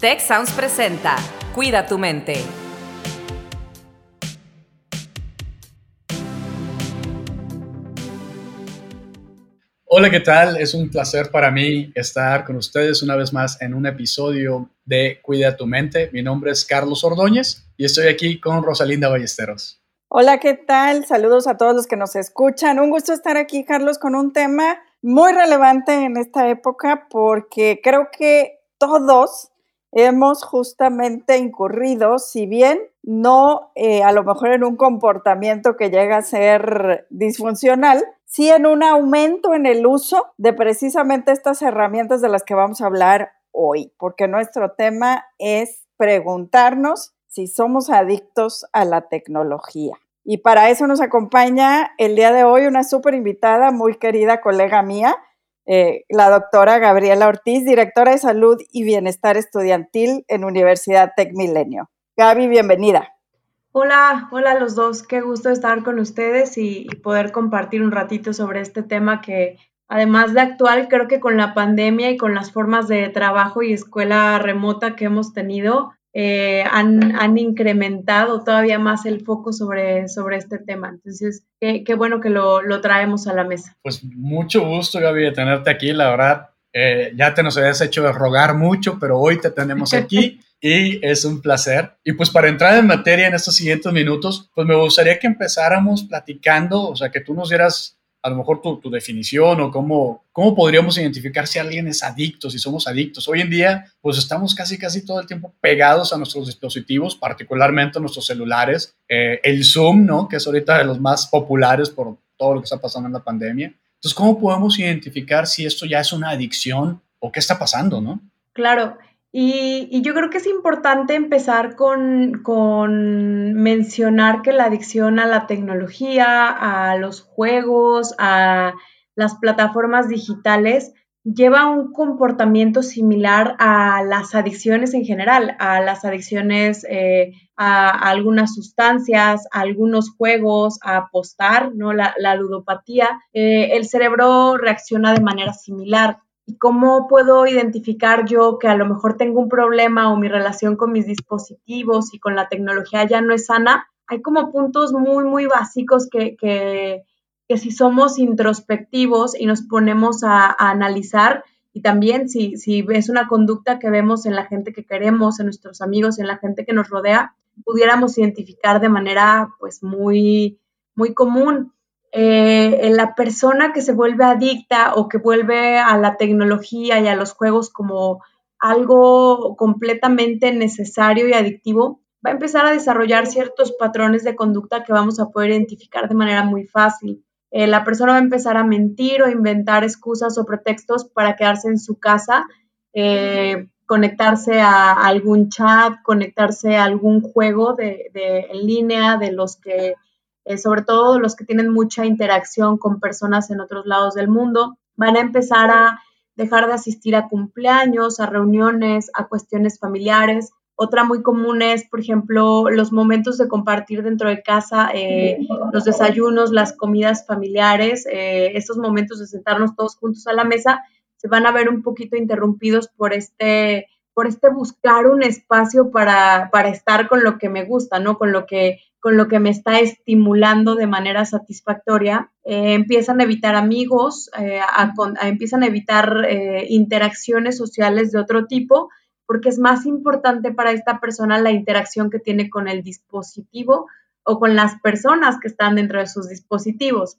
[0.00, 1.16] Tech Sounds presenta
[1.56, 2.34] Cuida tu mente.
[9.86, 10.56] Hola, ¿qué tal?
[10.56, 15.18] Es un placer para mí estar con ustedes una vez más en un episodio de
[15.20, 16.10] Cuida tu mente.
[16.12, 19.82] Mi nombre es Carlos Ordóñez y estoy aquí con Rosalinda Ballesteros.
[20.06, 21.06] Hola, ¿qué tal?
[21.06, 22.78] Saludos a todos los que nos escuchan.
[22.78, 28.10] Un gusto estar aquí, Carlos, con un tema muy relevante en esta época porque creo
[28.16, 29.50] que todos
[29.92, 36.18] hemos justamente incurrido, si bien no eh, a lo mejor en un comportamiento que llega
[36.18, 42.28] a ser disfuncional, sí en un aumento en el uso de precisamente estas herramientas de
[42.28, 48.84] las que vamos a hablar hoy, porque nuestro tema es preguntarnos si somos adictos a
[48.84, 49.96] la tecnología.
[50.24, 54.82] Y para eso nos acompaña el día de hoy una súper invitada, muy querida colega
[54.82, 55.16] mía,
[55.70, 61.90] eh, la doctora Gabriela Ortiz, directora de Salud y Bienestar Estudiantil en Universidad Tec Milenio.
[62.16, 63.12] Gaby, bienvenida.
[63.72, 65.02] Hola, hola los dos.
[65.02, 70.32] Qué gusto estar con ustedes y poder compartir un ratito sobre este tema que, además
[70.32, 74.38] de actual, creo que con la pandemia y con las formas de trabajo y escuela
[74.38, 80.88] remota que hemos tenido, eh, han, incrementado todavía más el foco sobre, sobre este tema.
[80.88, 83.76] Entonces, qué, bueno que lo, traemos a la mesa.
[83.82, 85.92] Pues mucho gusto, Gaby, de tenerte aquí.
[85.92, 89.94] La verdad, eh, ya te nos habías hecho de rogar mucho, pero hoy te tenemos
[89.94, 90.40] aquí.
[90.60, 91.92] y es un placer.
[92.04, 96.04] Y pues para entrar en materia en estos siguientes minutos, pues me gustaría que empezáramos
[96.04, 97.97] platicando, o sea, que tú nos dieras
[98.28, 102.58] a lo mejor tu, definición o cómo, cómo podríamos identificar si alguien es adicto, si
[102.58, 103.26] somos adictos.
[103.28, 107.98] Hoy en día, pues estamos casi, casi todo el tiempo pegados a nuestros dispositivos, particularmente
[107.98, 108.94] a nuestros celulares.
[109.08, 110.28] Eh, el Zoom, ¿no?
[110.28, 113.24] Que es ahorita de los más populares por todo lo que está pasando en la
[113.24, 113.74] pandemia.
[113.94, 118.20] Entonces, ¿cómo podemos identificar si esto ya es una adicción o qué está pasando, no?
[118.52, 118.98] Claro,
[119.30, 122.42] y, yo creo que es importante empezar con,
[123.54, 128.74] mencionar que la adicción a la tecnología, a los juegos, a
[129.14, 130.92] las plataformas digitales,
[131.24, 138.54] lleva un comportamiento similar a las adicciones en general, a las adicciones eh, a, algunas
[138.54, 141.92] sustancias, a algunos juegos, a apostar, ¿no?
[141.92, 143.20] La, ludopatía.
[143.34, 148.86] Eh, el cerebro reacciona de manera similar y cómo puedo identificar yo que a lo
[148.86, 153.20] mejor tengo un problema o mi relación con mis dispositivos y con la tecnología ya
[153.20, 157.04] no es sana, hay como puntos muy, muy básicos que, que,
[157.58, 161.44] si somos introspectivos y nos ponemos a, analizar,
[161.74, 165.46] y también si, si es una conducta que vemos en la gente que queremos, en
[165.46, 170.58] nuestros amigos, en la gente que nos rodea, pudiéramos identificar de manera pues muy,
[170.94, 171.74] muy común
[172.12, 177.16] eh, la persona que se vuelve adicta o que vuelve a la tecnología y a
[177.16, 178.22] los juegos como
[178.58, 184.92] algo completamente necesario y adictivo, va a empezar a desarrollar ciertos patrones de conducta que
[184.92, 187.24] vamos a poder identificar de manera muy fácil.
[187.50, 191.68] Eh, la persona va a empezar a mentir o inventar excusas o pretextos para quedarse
[191.68, 192.46] en su casa,
[192.92, 199.94] eh, conectarse a algún chat, conectarse a algún juego de, en línea de los que
[200.48, 204.78] eh, sobre todo los que tienen mucha interacción con personas en otros lados del mundo,
[204.96, 206.00] van a empezar a
[206.36, 210.50] dejar de asistir a cumpleaños, a reuniones, a cuestiones familiares.
[210.74, 215.38] Otra muy común es, por ejemplo, los momentos de compartir dentro de casa, eh,
[215.70, 220.80] los desayunos, las comidas familiares, eh, estos momentos de sentarnos todos juntos a la mesa,
[221.16, 226.50] se van a ver un poquito interrumpidos por este, por este buscar un espacio para,
[226.50, 228.18] para estar con lo que me gusta, ¿no?
[228.18, 233.22] Con lo que con lo que me está estimulando de manera satisfactoria, eh, empiezan a
[233.22, 234.58] evitar amigos, eh,
[235.22, 238.90] empiezan a evitar eh, interacciones sociales de otro tipo,
[239.24, 243.86] porque es más importante para esta persona la interacción que tiene con el dispositivo
[244.30, 247.16] o con las personas que están dentro de sus dispositivos.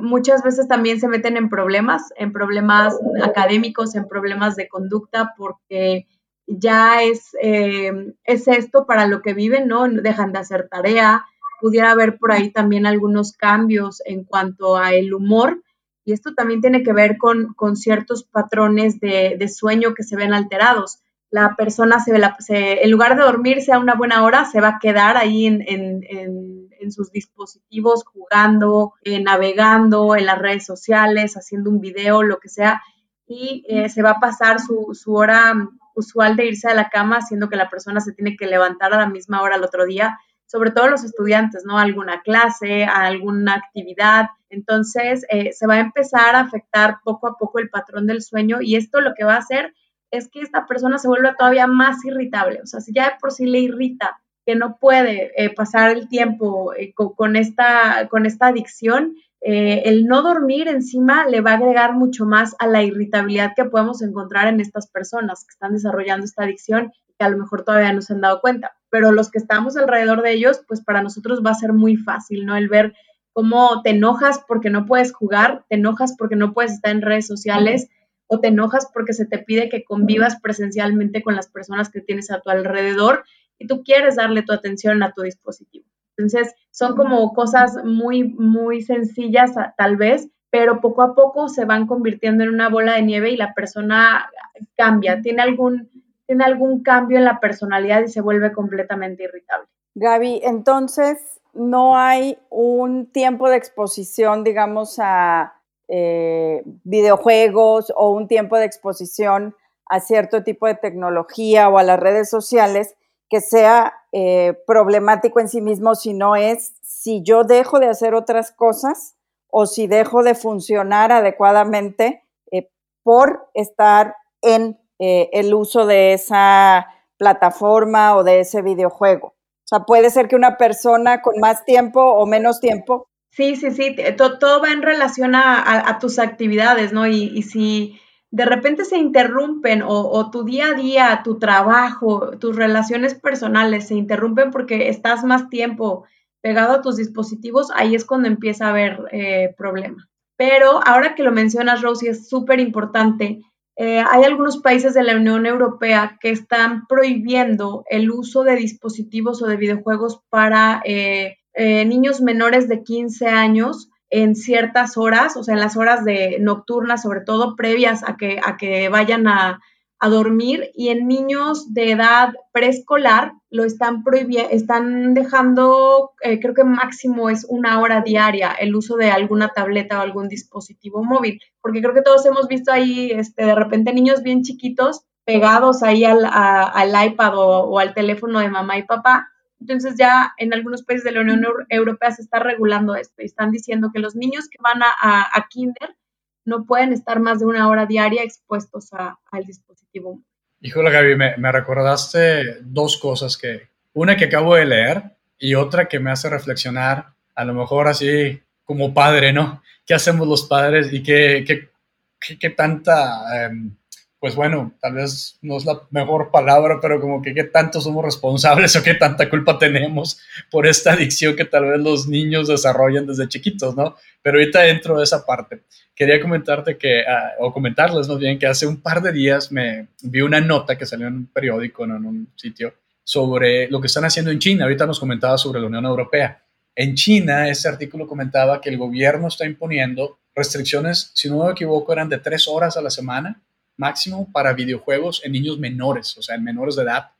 [0.00, 6.06] muchas veces también se meten en problemas, en problemas académicos, en problemas de conducta, porque
[6.46, 9.88] ya es, eh, es esto para lo que viven, ¿no?
[9.88, 11.26] Dejan de hacer tarea,
[11.60, 15.64] pudiera haber por ahí también algunos cambios en cuanto a el humor,
[16.04, 21.00] y esto también tiene que ver con, ciertos patrones de, sueño que se ven alterados.
[21.30, 24.78] La persona, se, se, en lugar de dormirse a una buena hora, se va a
[24.80, 32.22] quedar ahí en, sus dispositivos jugando, eh, navegando en las redes sociales, haciendo un video,
[32.22, 32.80] lo que sea,
[33.26, 37.18] y eh, se va a pasar su, su hora usual de irse a la cama,
[37.18, 40.18] haciendo que la persona se tiene que levantar a la misma hora al otro día,
[40.46, 41.78] sobre todo los estudiantes, ¿no?
[41.78, 44.28] Alguna clase, alguna actividad.
[44.48, 48.58] Entonces, eh, se va a empezar a afectar poco a poco el patrón del sueño
[48.62, 49.74] y esto lo que va a hacer
[50.10, 52.60] es que esta persona se vuelve todavía más irritable.
[52.62, 56.08] O sea, si ya de por sí le irrita que no puede eh, pasar el
[56.08, 61.56] tiempo eh, con, esta, con esta adicción, eh, el no dormir encima le va a
[61.56, 66.24] agregar mucho más a la irritabilidad que podemos encontrar en estas personas que están desarrollando
[66.24, 68.72] esta adicción y que a lo mejor todavía no se han dado cuenta.
[68.90, 72.46] Pero los que estamos alrededor de ellos, pues para nosotros va a ser muy fácil,
[72.46, 72.56] ¿no?
[72.56, 72.94] El ver
[73.32, 77.26] cómo te enojas porque no puedes jugar, te enojas porque no puedes estar en redes
[77.26, 77.88] sociales
[78.28, 82.30] o te enojas porque se te pide que convivas presencialmente con las personas que tienes
[82.30, 83.24] a tu alrededor
[83.58, 85.86] y tú quieres darle tu atención a tu dispositivo.
[86.16, 91.86] Entonces, son como cosas muy, muy sencillas tal vez, pero poco a poco se van
[91.86, 94.30] convirtiendo en una bola de nieve y la persona
[94.76, 95.88] cambia, tiene algún,
[96.26, 99.66] tiene algún cambio en la personalidad y se vuelve completamente irritable.
[99.94, 105.57] Gaby, entonces no hay un tiempo de exposición, digamos, a
[105.88, 109.56] eh, videojuegos o un tiempo de exposición
[109.86, 112.94] a cierto tipo de tecnología o a las redes sociales
[113.30, 118.52] que sea eh, problemático en sí mismo, sino es si yo dejo de hacer otras
[118.52, 119.16] cosas
[119.50, 122.70] o si dejo de funcionar adecuadamente eh,
[123.02, 126.88] por estar en el uso de esa
[127.18, 129.28] plataforma o de ese videojuego.
[129.28, 133.07] O sea, puede ser que una persona con más tiempo o menos tiempo.
[133.30, 137.06] Sí, sí, sí, todo, va en relación a, tus actividades, ¿no?
[137.06, 142.56] Y, y si de repente se interrumpen o, tu día a día, tu trabajo, tus
[142.56, 146.04] relaciones personales se interrumpen porque estás más tiempo
[146.42, 150.08] pegado a tus dispositivos, ahí es cuando empieza a haber eh, problema.
[150.36, 153.40] Pero ahora que lo mencionas, Rosie, es súper importante.
[153.76, 159.42] Eh, hay algunos países de la Unión Europea que están prohibiendo el uso de dispositivos
[159.42, 165.54] o de videojuegos para eh, niños menores de 15 años en ciertas horas, o sea,
[165.54, 169.60] en las horas de nocturnas, sobre todo previas a que, a que vayan a,
[170.00, 176.62] dormir, y en niños de edad preescolar lo están prohibiendo, están dejando, eh, creo que
[176.62, 181.82] máximo es una hora diaria el uso de alguna tableta o algún dispositivo móvil, porque
[181.82, 186.24] creo que todos hemos visto ahí, este, de repente niños bien chiquitos pegados ahí al,
[186.24, 191.12] al iPad o al teléfono de mamá y papá, entonces ya en algunos países de
[191.12, 194.80] la Unión Europea se está regulando esto y están diciendo que los niños que van
[194.82, 195.96] a, kinder
[196.44, 200.20] no pueden estar más de una hora diaria expuestos al dispositivo.
[200.60, 205.02] Híjole, Gaby, me, me recordaste dos cosas que, una que acabo de leer
[205.38, 209.62] y otra que me hace reflexionar, a lo mejor así como padre, ¿no?
[209.86, 213.74] ¿Qué hacemos los padres y qué, qué, qué, tanta em,
[214.20, 218.04] pues bueno, tal vez no es la mejor palabra, pero como que qué tanto somos
[218.04, 220.20] responsables o qué tanta culpa tenemos
[220.50, 223.94] por esta adicción que tal vez los niños desarrollan desde chiquitos, ¿no?
[224.20, 225.62] Pero ahorita dentro de esa parte,
[225.94, 229.88] quería comentarte que, ah, o comentarles más bien, que hace un par de días me
[230.02, 232.74] vi una nota que salió en un periódico, en un sitio,
[233.04, 234.64] sobre lo que están haciendo en China.
[234.64, 236.42] Ahorita nos comentaba sobre la Unión Europea.
[236.74, 241.92] En China, ese artículo comentaba que el gobierno está imponiendo restricciones, si no me equivoco,
[241.92, 243.40] eran de tres horas a la semana
[243.78, 247.12] máximo para videojuegos en niños menores, o sea, en menores de edad.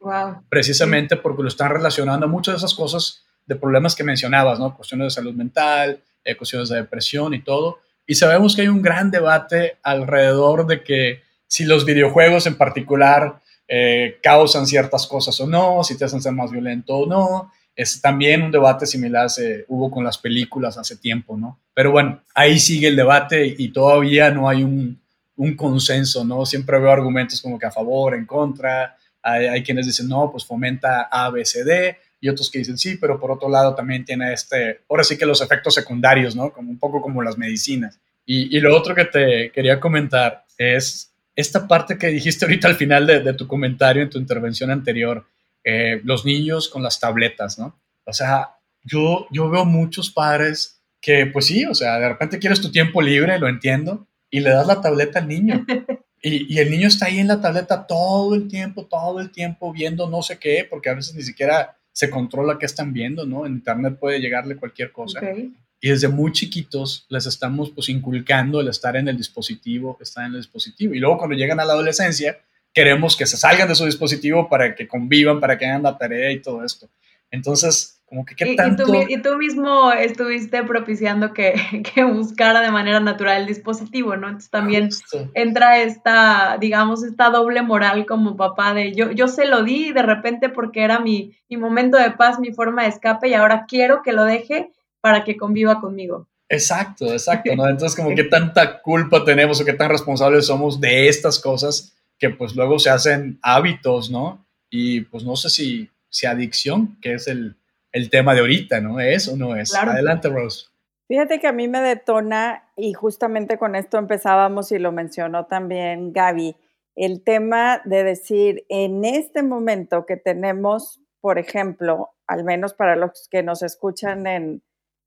[0.51, 4.77] Precisamente porque lo están relacionando a muchas de esas cosas de problemas que mencionabas, ¿no?
[4.77, 7.79] Cuestiones de salud mental, eh, cuestiones de depresión y todo.
[8.07, 13.41] Y sabemos que hay un gran debate alrededor de que si los videojuegos en particular
[13.69, 17.53] eh, causan ciertas cosas o no, si te hacen ser más violento o no.
[17.77, 21.61] Es también un debate similar se hubo con las películas hace tiempo, ¿no?
[21.73, 25.01] Pero bueno, ahí sigue el debate y todavía no hay un,
[25.39, 26.45] un consenso, ¿no?
[26.45, 31.03] Siempre veo argumentos como que a favor, en contra, hay, quienes dicen, no, pues fomenta
[31.03, 34.33] A, B, C, D, y otros que dicen sí, pero por otro lado también tiene
[34.33, 36.53] este, ahora sí que los efectos secundarios, ¿no?
[36.53, 38.01] Como un poco como las medicinas.
[38.27, 43.07] Y, lo otro que te quería comentar es esta parte que dijiste ahorita al final
[43.07, 45.25] de, tu comentario, en tu intervención anterior,
[45.65, 47.81] eh, los niños con las tabletas, ¿no?
[48.05, 52.61] O sea, yo, yo veo muchos padres que, pues sí, o sea, de repente quieres
[52.61, 55.65] tu tiempo libre, lo entiendo, y le das la tableta al niño.
[56.21, 60.11] Y, el niño está ahí en la tableta todo el tiempo, todo el tiempo viendo
[60.11, 63.47] no sé qué, porque a veces ni siquiera se controla qué están viendo, ¿no?
[63.47, 65.21] En internet puede llegarle cualquier cosa.
[65.81, 70.33] Y desde muy chiquitos les estamos pues inculcando el estar en el dispositivo, estar en
[70.33, 70.93] el dispositivo.
[70.93, 72.39] Y luego cuando llegan a la adolescencia,
[72.75, 76.33] queremos que se salgan de su dispositivo para que convivan, para que hagan la tarea
[76.33, 76.89] y todo esto.
[77.31, 78.85] Entonces, como que qué tanto...
[79.09, 81.55] Y, tú, mismo estuviste propiciando que,
[81.95, 84.29] que, buscara de manera natural el dispositivo, ¿no?
[84.29, 84.89] Entonces también
[85.35, 90.03] entra esta, digamos, esta doble moral como papá de yo, yo se lo di de
[90.03, 94.03] repente porque era mi, mi momento de paz, mi forma de escape y ahora quiero
[94.03, 96.27] que lo deje para que conviva conmigo.
[96.49, 97.69] Exacto, exacto, ¿no?
[97.69, 102.31] Entonces como qué tanta culpa tenemos o qué tan responsables somos de estas cosas que
[102.31, 104.45] pues luego se hacen hábitos, ¿no?
[104.71, 107.58] Y pues no sé si, si adicción, que es el,
[107.93, 109.01] el tema de ahorita, ¿no?
[109.01, 109.75] ¿Es o no es?
[109.75, 110.67] Adelante, Rose.
[111.09, 116.13] Fíjate que a mí me detona, y justamente con esto empezábamos y lo mencionó también
[116.13, 116.55] Gaby,
[116.97, 123.29] el tema de decir, en este momento que tenemos, por ejemplo, al menos para los
[123.31, 124.63] que nos escuchan en,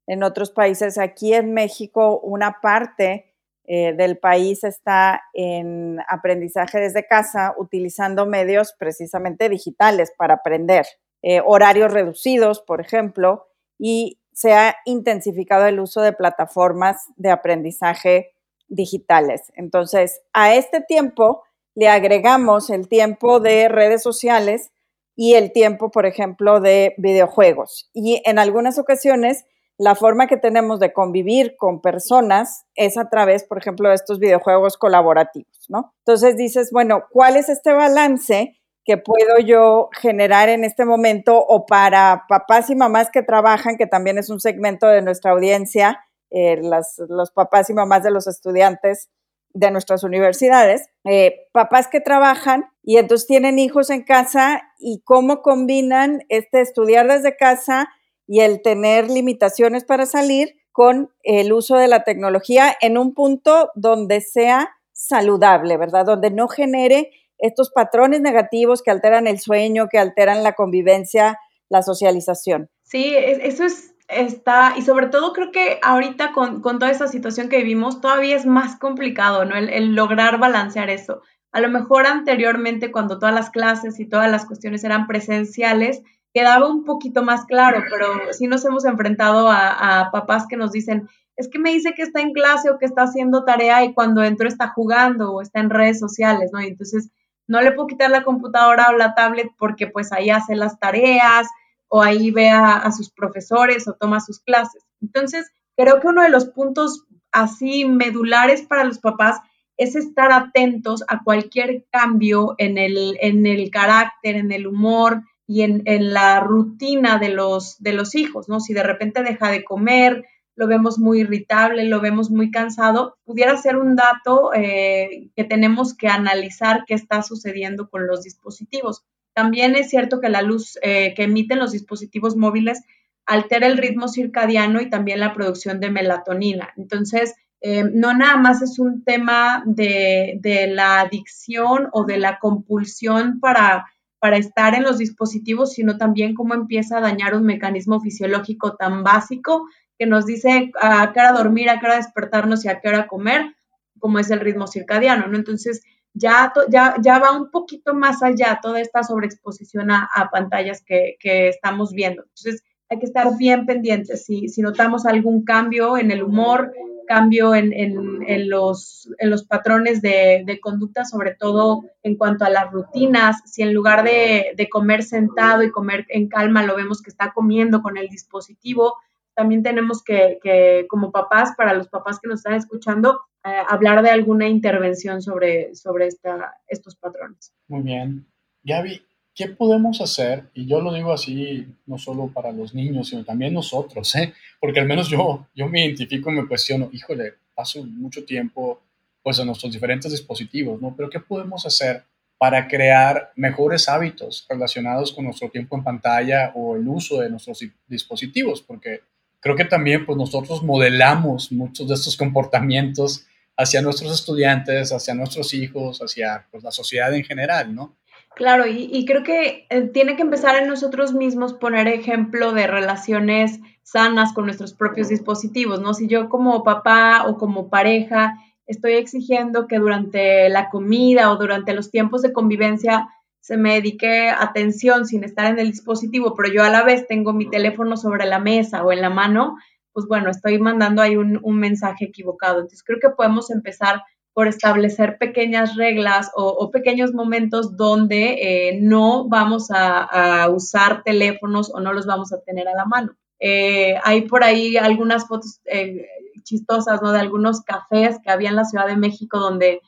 [0.07, 3.35] en otros países, aquí en México, una parte
[3.65, 10.85] eh, del país está en aprendizaje desde casa, utilizando medios precisamente digitales para aprender,
[11.21, 13.47] eh, horarios reducidos, por ejemplo,
[13.77, 18.33] y se ha intensificado el uso de plataformas de aprendizaje
[18.67, 19.51] digitales.
[19.55, 21.43] Entonces, a este tiempo
[21.75, 24.71] le agregamos el tiempo de redes sociales
[25.15, 27.89] y el tiempo, por ejemplo, de videojuegos.
[27.93, 29.45] Y en algunas ocasiones,
[29.77, 34.19] la forma que tenemos de convivir con personas es a través, por ejemplo, de estos
[34.19, 35.93] videojuegos colaborativos, ¿no?
[35.99, 41.65] Entonces dices, bueno, ¿cuál es este balance que puedo yo generar en este momento o
[41.65, 46.61] para papás y mamás que trabajan, que también es un segmento de nuestra audiencia, eh,
[47.09, 49.09] los papás y mamás de los estudiantes
[49.53, 55.41] de nuestras universidades, eh, papás que trabajan y entonces tienen hijos en casa y cómo
[55.41, 57.89] combinan este estudiar desde casa
[58.27, 63.71] y el tener limitaciones para salir con el uso de la tecnología en un punto
[63.75, 66.05] donde sea saludable, ¿verdad?
[66.05, 67.11] Donde no genere
[67.41, 72.69] estos patrones negativos que alteran el sueño, que alteran la convivencia, la socialización.
[72.83, 77.57] Sí, eso es, está, y sobre todo creo que ahorita con, toda esta situación que
[77.57, 79.55] vivimos, todavía es más complicado, ¿no?
[79.55, 81.21] El, lograr balancear eso.
[81.51, 86.01] A lo mejor anteriormente, cuando todas las clases y todas las cuestiones eran presenciales,
[86.33, 90.71] quedaba un poquito más claro, pero sí nos hemos enfrentado a, a papás que nos
[90.71, 93.93] dicen, es que me dice que está en clase o que está haciendo tarea y
[93.93, 96.61] cuando entro está jugando o está en redes sociales, ¿no?
[96.61, 97.09] Y entonces
[97.51, 101.49] no le puedo quitar la computadora o la tablet porque pues ahí hace las tareas
[101.89, 104.85] o ahí ve a, sus profesores o toma sus clases.
[105.01, 107.03] Entonces, creo que uno de los puntos
[107.33, 109.41] así medulares para los papás
[109.75, 115.63] es estar atentos a cualquier cambio en el, en el carácter, en el humor y
[115.63, 118.61] en, en, la rutina de los, de los hijos, ¿no?
[118.61, 120.23] Si de repente deja de comer,
[120.61, 125.95] lo vemos muy irritable, lo vemos muy cansado, pudiera ser un dato eh, que tenemos
[125.97, 129.03] que analizar qué está sucediendo con los dispositivos.
[129.33, 132.83] También es cierto que la luz eh, que emiten los dispositivos móviles
[133.25, 136.69] altera el ritmo circadiano y también la producción de melatonina.
[136.77, 142.37] Entonces, eh, no nada más es un tema de, de, la adicción o de la
[142.37, 143.87] compulsión para,
[144.21, 149.03] para estar en los dispositivos, sino también cómo empieza a dañar un mecanismo fisiológico tan
[149.03, 152.89] básico que nos dice a qué hora dormir, a qué hora despertarnos y a qué
[152.89, 153.55] hora comer,
[153.99, 155.35] como es el ritmo circadiano, ¿no?
[155.35, 155.81] Entonces,
[156.13, 161.17] ya, ya, ya va un poquito más allá toda esta sobreexposición a, pantallas que,
[161.49, 162.21] estamos viendo.
[162.21, 164.25] Entonces, hay que estar bien pendientes.
[164.25, 166.71] Si, si notamos algún cambio en el humor,
[167.11, 172.49] cambio en, en, los, en los, patrones de, de, conducta, sobre todo en cuanto a
[172.49, 177.01] las rutinas, si en lugar de, de comer sentado y comer en calma, lo vemos
[177.01, 178.93] que está comiendo con el dispositivo,
[179.33, 184.11] también tenemos que, como papás, para los papás que nos están escuchando, eh, hablar de
[184.11, 187.53] alguna intervención sobre, sobre esta, estos patrones.
[187.67, 188.25] Muy bien.
[188.63, 189.01] Gaby,
[189.35, 190.49] ¿qué podemos hacer?
[190.53, 194.33] Y yo lo digo así, no solo para los niños, sino también nosotros, ¿eh?
[194.59, 198.81] porque al menos yo, yo me identifico y me cuestiono, híjole, paso mucho tiempo
[199.23, 200.95] pues en nuestros diferentes dispositivos, ¿no?
[200.95, 202.03] Pero ¿qué podemos hacer
[202.37, 207.63] para crear mejores hábitos relacionados con nuestro tiempo en pantalla o el uso de nuestros
[207.87, 208.63] dispositivos?
[208.63, 209.01] Porque
[209.39, 215.53] creo que también pues nosotros modelamos muchos de estos comportamientos hacia nuestros estudiantes, hacia nuestros
[215.53, 217.95] hijos, hacia pues, la sociedad en general, ¿no?
[218.35, 223.59] Claro, y, creo que eh, tiene que empezar en nosotros mismos poner ejemplo de relaciones
[223.83, 225.93] sanas con nuestros propios dispositivos, ¿no?
[225.93, 228.35] Si yo como papá o como pareja
[228.65, 233.09] estoy exigiendo que durante la comida o durante los tiempos de convivencia
[233.41, 237.33] se me dedique atención sin estar en el dispositivo, pero yo a la vez tengo
[237.33, 239.57] mi teléfono sobre la mesa o en la mano,
[239.93, 242.59] pues bueno, estoy mandando ahí un, mensaje equivocado.
[242.59, 249.27] Entonces creo que podemos empezar por establecer pequeñas reglas o, pequeños momentos donde eh, no
[249.27, 253.13] vamos a, usar teléfonos o no los vamos a tener a la mano.
[253.39, 256.07] Eh, hay por ahí algunas fotos eh,
[256.43, 257.11] chistosas, ¿no?
[257.11, 259.81] De algunos cafés que había en la Ciudad de México donde,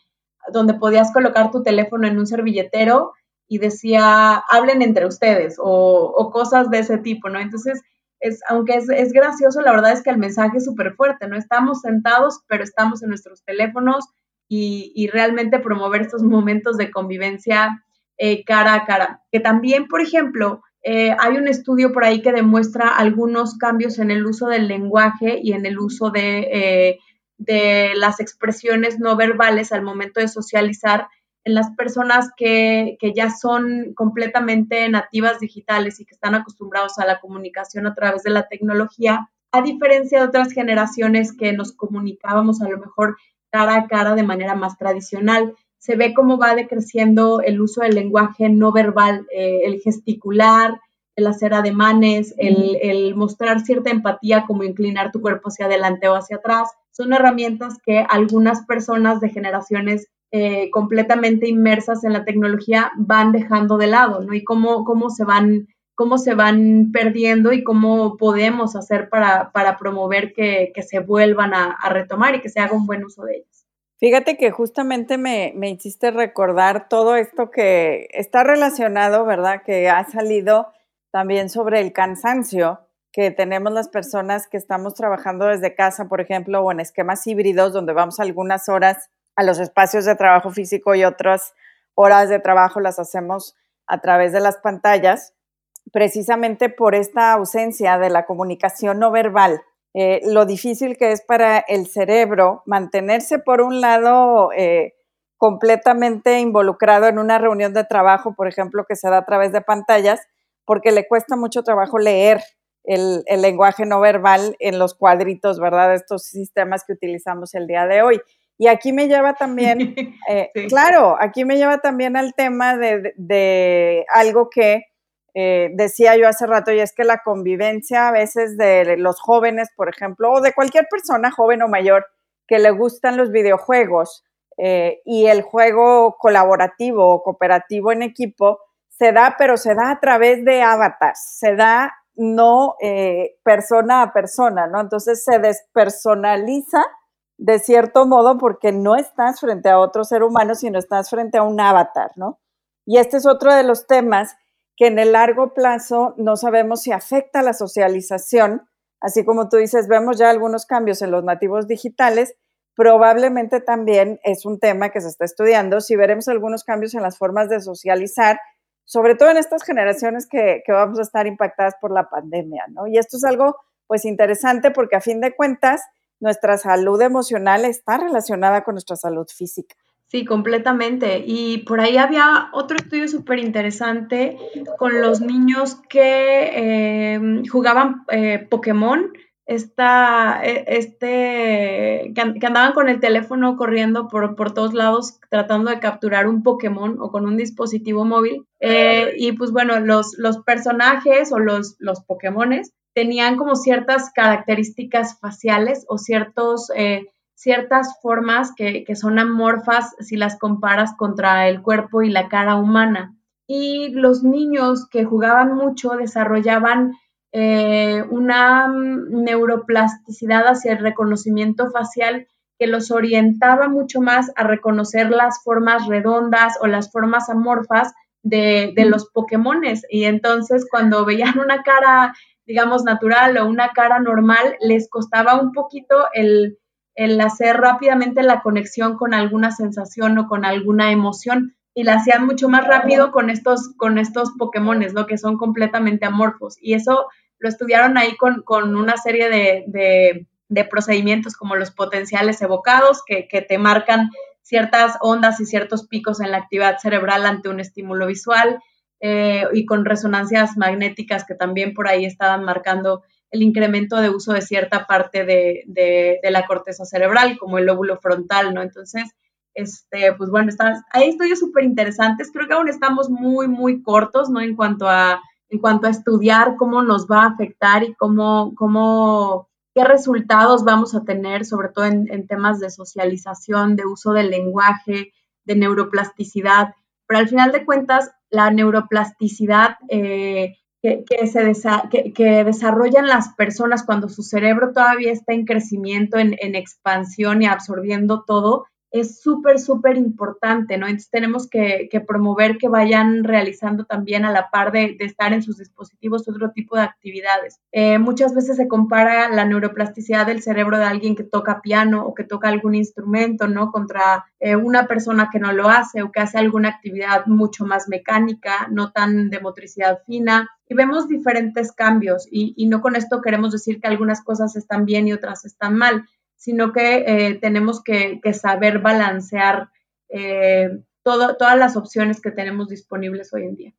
[0.52, 3.14] donde podías colocar tu teléfono en un servilletero
[3.48, 7.40] y decía, hablen entre ustedes o, cosas de ese tipo, ¿no?
[7.40, 7.82] Entonces,
[8.20, 11.38] es, aunque es, gracioso, la verdad es que el mensaje es súper fuerte, ¿no?
[11.38, 14.06] Estamos sentados, pero estamos en nuestros teléfonos
[14.56, 17.84] y, realmente promover estos momentos de convivencia
[18.18, 19.22] eh, cara a cara.
[19.32, 24.12] Que también, por ejemplo, eh, hay un estudio por ahí que demuestra algunos cambios en
[24.12, 27.00] el uso del lenguaje y en el uso de, eh,
[27.38, 31.08] de las expresiones no verbales al momento de socializar
[31.46, 37.06] en las personas que, que, ya son completamente nativas digitales y que están acostumbrados a
[37.06, 42.62] la comunicación a través de la tecnología, a diferencia de otras generaciones que nos comunicábamos
[42.62, 43.18] a lo mejor
[43.54, 45.54] cara a cara de manera más tradicional.
[45.78, 50.80] Se ve cómo va decreciendo el uso del lenguaje no verbal, eh, el gesticular,
[51.16, 56.16] el hacer ademanes, el, el, mostrar cierta empatía, como inclinar tu cuerpo hacia adelante o
[56.16, 56.72] hacia atrás.
[56.90, 63.78] Son herramientas que algunas personas de generaciones eh, completamente inmersas en la tecnología van dejando
[63.78, 64.34] de lado, ¿no?
[64.34, 69.78] Y cómo, cómo se van cómo se van perdiendo y cómo podemos hacer para, para
[69.78, 73.24] promover que, que, se vuelvan a, a, retomar y que se haga un buen uso
[73.24, 73.68] de ellas.
[74.00, 79.62] Fíjate que justamente me, me hiciste recordar todo esto que está relacionado, ¿verdad?
[79.64, 80.68] Que ha salido
[81.12, 82.80] también sobre el cansancio
[83.12, 87.72] que tenemos las personas que estamos trabajando desde casa, por ejemplo, o en esquemas híbridos,
[87.72, 91.54] donde vamos algunas horas a los espacios de trabajo físico y otras
[91.94, 95.34] horas de trabajo las hacemos a través de las pantallas
[95.92, 99.62] precisamente por esta ausencia de la comunicación no verbal,
[99.94, 104.94] eh, lo difícil que es para el cerebro mantenerse, por un lado, eh,
[105.38, 109.62] completamente involucrado en una reunión de trabajo, por ejemplo, que se da a través de
[109.62, 110.22] pantallas,
[110.66, 112.42] porque le cuesta mucho trabajo leer
[112.86, 115.94] el, el lenguaje no verbal en los cuadritos, ¿verdad?
[115.94, 118.22] Estos sistemas que utilizamos el día de hoy.
[118.58, 119.96] Y aquí me lleva también,
[120.30, 124.84] eh, claro, aquí me lleva también al tema de, de algo que
[125.34, 129.70] eh, decía yo hace rato, y es que la convivencia a veces de los jóvenes,
[129.76, 132.06] por ejemplo, o de cualquier persona, joven o mayor,
[132.48, 134.24] que le gustan los videojuegos
[134.58, 138.60] eh, y el juego colaborativo o cooperativo en equipo,
[138.90, 144.14] se da, pero se da a través de avatars, se da no eh, persona a
[144.14, 144.80] persona, ¿no?
[144.80, 146.86] Entonces se despersonaliza
[147.38, 151.44] de cierto modo porque no estás frente a otro ser humano, sino estás frente a
[151.44, 152.40] un avatar, ¿no?
[152.86, 154.36] Y este es otro de los temas
[154.76, 158.68] que en el largo plazo no sabemos si afecta la socialización,
[159.00, 162.36] así como tú dices, vemos ya algunos cambios en los nativos digitales,
[162.76, 167.18] probablemente también es un tema que se está estudiando, si veremos algunos cambios en las
[167.18, 168.40] formas de socializar,
[168.86, 172.88] sobre todo en estas generaciones que, que vamos a estar impactadas por la pandemia, ¿no?
[172.88, 173.56] Y esto es algo,
[173.88, 175.82] pues, interesante porque a fin de cuentas,
[176.20, 179.76] nuestra salud emocional está relacionada con nuestra salud física.
[180.14, 181.24] Sí, completamente.
[181.26, 184.38] Y por ahí había otro estudio súper interesante
[184.78, 189.12] con los niños que em, jugaban eh, Pokémon,
[189.48, 195.80] esta, e, este, que, andaban con el teléfono corriendo por, por, todos lados tratando de
[195.80, 198.46] capturar un Pokémon o con un dispositivo móvil.
[198.60, 205.20] Eh, y pues bueno, los, los personajes o los, los Pokémones tenían como ciertas características
[205.20, 206.70] faciales o ciertos...
[206.76, 212.56] Eh, ciertas formas que, son amorfas si las comparas contra el cuerpo y la cara
[212.56, 213.16] humana.
[213.48, 216.94] Y los niños que jugaban mucho desarrollaban
[217.32, 222.28] eh, una neuroplasticidad hacia el reconocimiento facial
[222.60, 228.72] que los orientaba mucho más a reconocer las formas redondas o las formas amorfas de,
[228.76, 229.86] de los Pokémones.
[229.90, 232.14] Y entonces cuando veían una cara,
[232.46, 236.58] digamos, natural o una cara normal, les costaba un poquito el,
[236.96, 242.26] el hacer rápidamente la conexión con alguna sensación o con alguna emoción y la hacían
[242.26, 245.08] mucho más rápido con estos, con estos Pokémones, ¿no?
[245.08, 246.56] Que son completamente amorfos.
[246.62, 247.08] Y eso
[247.40, 250.28] lo estudiaron ahí con, una serie de,
[250.70, 254.12] procedimientos como los potenciales evocados, que, te marcan
[254.44, 258.60] ciertas ondas y ciertos picos en la actividad cerebral ante un estímulo visual,
[259.00, 263.04] eh, y con resonancias magnéticas que también por ahí estaban marcando
[263.34, 268.54] el incremento de uso de cierta parte de, la corteza cerebral, como el lóbulo frontal,
[268.54, 268.62] ¿no?
[268.62, 269.10] Entonces,
[269.56, 274.30] este, pues bueno, está, hay estudios súper interesantes, creo que aún estamos muy, muy cortos,
[274.30, 274.40] ¿no?
[274.40, 275.20] En cuanto a,
[275.50, 280.94] en cuanto a estudiar cómo nos va a afectar y cómo, cómo, qué resultados vamos
[280.94, 285.12] a tener, sobre todo en, temas de socialización, de uso del lenguaje,
[285.44, 286.76] de neuroplasticidad.
[287.08, 294.10] Pero al final de cuentas, la neuroplasticidad eh, que, se que, desarrollan las personas cuando
[294.10, 300.78] su cerebro todavía está en crecimiento, en, expansión y absorbiendo todo, es súper, súper importante,
[300.78, 300.86] ¿no?
[300.86, 305.58] Entonces tenemos que, promover que vayan realizando también a la par de, estar en sus
[305.58, 307.60] dispositivos otro tipo de actividades.
[307.72, 312.14] Eh, muchas veces se compara la neuroplasticidad del cerebro de alguien que toca piano o
[312.14, 313.72] que toca algún instrumento, ¿no?
[313.72, 317.90] Contra eh, una persona que no lo hace o que hace alguna actividad mucho más
[317.90, 320.48] mecánica, no tan de motricidad fina.
[320.70, 324.86] Y vemos diferentes cambios y, y no con esto queremos decir que algunas cosas están
[324.86, 326.06] bien y otras están mal
[326.44, 329.70] sino que eh, tenemos que, saber balancear
[330.10, 333.74] eh, todas las opciones que tenemos disponibles hoy en día.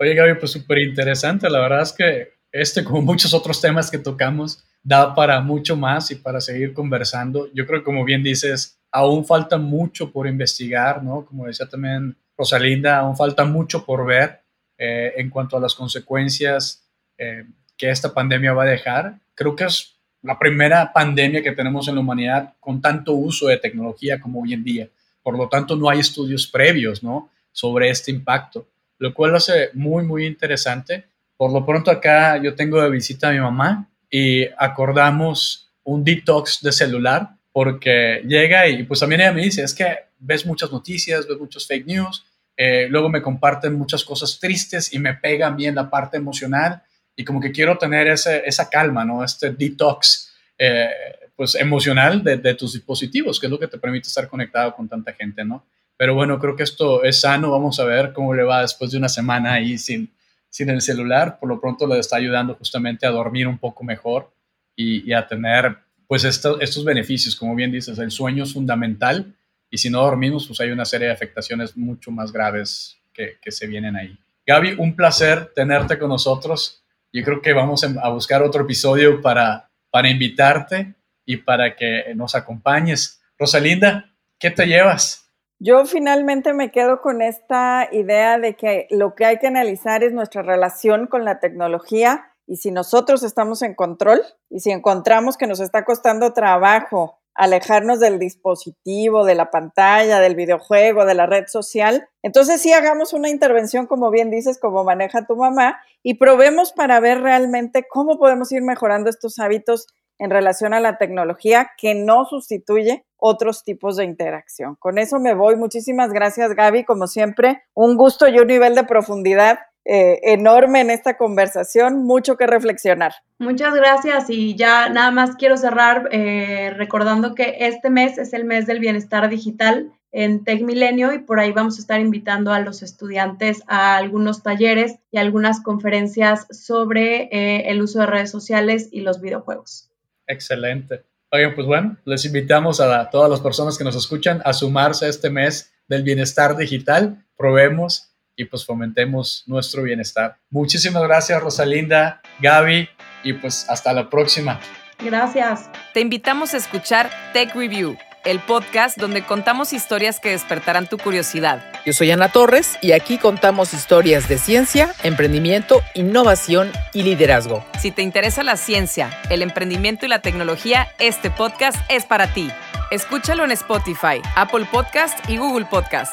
[0.00, 1.48] Oye, Gaby, pues súper interesante.
[1.48, 6.10] La verdad es que este, como muchos otros temas que tocamos, da para mucho más
[6.10, 7.52] y para seguir conversando.
[7.54, 11.24] Yo creo que, como bien dices, aún falta mucho por investigar, ¿no?
[11.24, 14.40] Como decía también Rosalinda, aún falta mucho por ver
[14.76, 16.84] eh, en cuanto a las consecuencias
[17.16, 19.20] que esta pandemia va a dejar.
[19.34, 19.97] Creo que es
[20.28, 24.52] la primera pandemia que tenemos en la humanidad con tanto uso de tecnología como hoy
[24.52, 24.86] en día.
[25.22, 27.30] Por lo tanto, no hay estudios previos ¿no?
[27.50, 31.06] sobre este impacto, lo cual hace muy, muy interesante.
[31.34, 36.60] Por lo pronto acá yo tengo de visita a mi mamá y acordamos un detox
[36.60, 41.26] de celular porque llega y pues también ella me dice, es que ves muchas noticias,
[41.26, 45.52] ves muchos fake news, eh, luego me comparten muchas cosas tristes y me pega a
[45.52, 46.82] mí en la parte emocional
[47.18, 49.24] y como que quiero tener ese, esa calma, ¿no?
[49.24, 50.88] Este detox eh,
[51.34, 54.88] pues emocional de, de, tus dispositivos, que es lo que te permite estar conectado con
[54.88, 55.66] tanta gente, ¿no?
[55.96, 58.98] Pero bueno, creo que esto es sano, vamos a ver cómo le va después de
[58.98, 60.12] una semana ahí sin,
[60.48, 64.32] sin el celular, por lo pronto le está ayudando justamente a dormir un poco mejor
[64.76, 65.76] y, a tener
[66.06, 69.34] pues estos beneficios, como bien dices, el sueño es fundamental
[69.68, 73.50] y si no dormimos, pues hay una serie de afectaciones mucho más graves que, que
[73.50, 74.16] se vienen ahí.
[74.46, 79.70] Gaby, un placer tenerte con nosotros yo creo que vamos a buscar otro episodio para,
[79.90, 80.94] para invitarte
[81.24, 83.20] y para que nos acompañes.
[83.38, 85.30] Rosalinda, ¿qué te llevas?
[85.60, 90.12] Yo finalmente me quedo con esta idea de que lo que hay que analizar es
[90.12, 95.46] nuestra relación con la tecnología y si nosotros estamos en control y si encontramos que
[95.46, 101.44] nos está costando trabajo alejarnos del dispositivo, de la pantalla, del videojuego, de la red
[101.46, 102.08] social.
[102.22, 106.98] Entonces sí hagamos una intervención, como bien dices, como maneja tu mamá, y probemos para
[106.98, 109.86] ver realmente cómo podemos ir mejorando estos hábitos
[110.18, 114.74] en relación a la tecnología que no sustituye otros tipos de interacción.
[114.80, 115.54] Con eso me voy.
[115.54, 116.84] Muchísimas gracias, Gaby.
[116.84, 122.36] Como siempre, un gusto y un nivel de profundidad eh, enorme en esta conversación, mucho
[122.36, 123.14] que reflexionar.
[123.38, 128.44] Muchas gracias y ya nada más quiero cerrar eh, recordando que este mes es el
[128.44, 132.60] mes del bienestar digital en Tech Milenio y por ahí vamos a estar invitando a
[132.60, 138.90] los estudiantes a algunos talleres y algunas conferencias sobre eh, el uso de redes sociales
[138.92, 139.90] y los videojuegos.
[140.26, 141.06] Excelente.
[141.32, 145.08] Oigan, pues bueno, les invitamos a todas las personas que nos escuchan a sumarse a
[145.08, 147.24] este mes del bienestar digital.
[147.38, 150.38] Probemos y pues fomentemos nuestro bienestar.
[150.48, 152.88] Muchísimas gracias Rosalinda, Gaby
[153.24, 154.60] y pues hasta la próxima.
[155.00, 155.68] Gracias.
[155.92, 161.64] Te invitamos a escuchar Tech Review, el podcast donde contamos historias que despertarán tu curiosidad.
[161.84, 167.64] Yo soy Ana Torres y aquí contamos historias de ciencia, emprendimiento, innovación y liderazgo.
[167.80, 172.50] Si te interesa la ciencia, el emprendimiento y la tecnología, este podcast es para ti.
[172.92, 176.12] Escúchalo en Spotify, Apple Podcast y Google Podcast.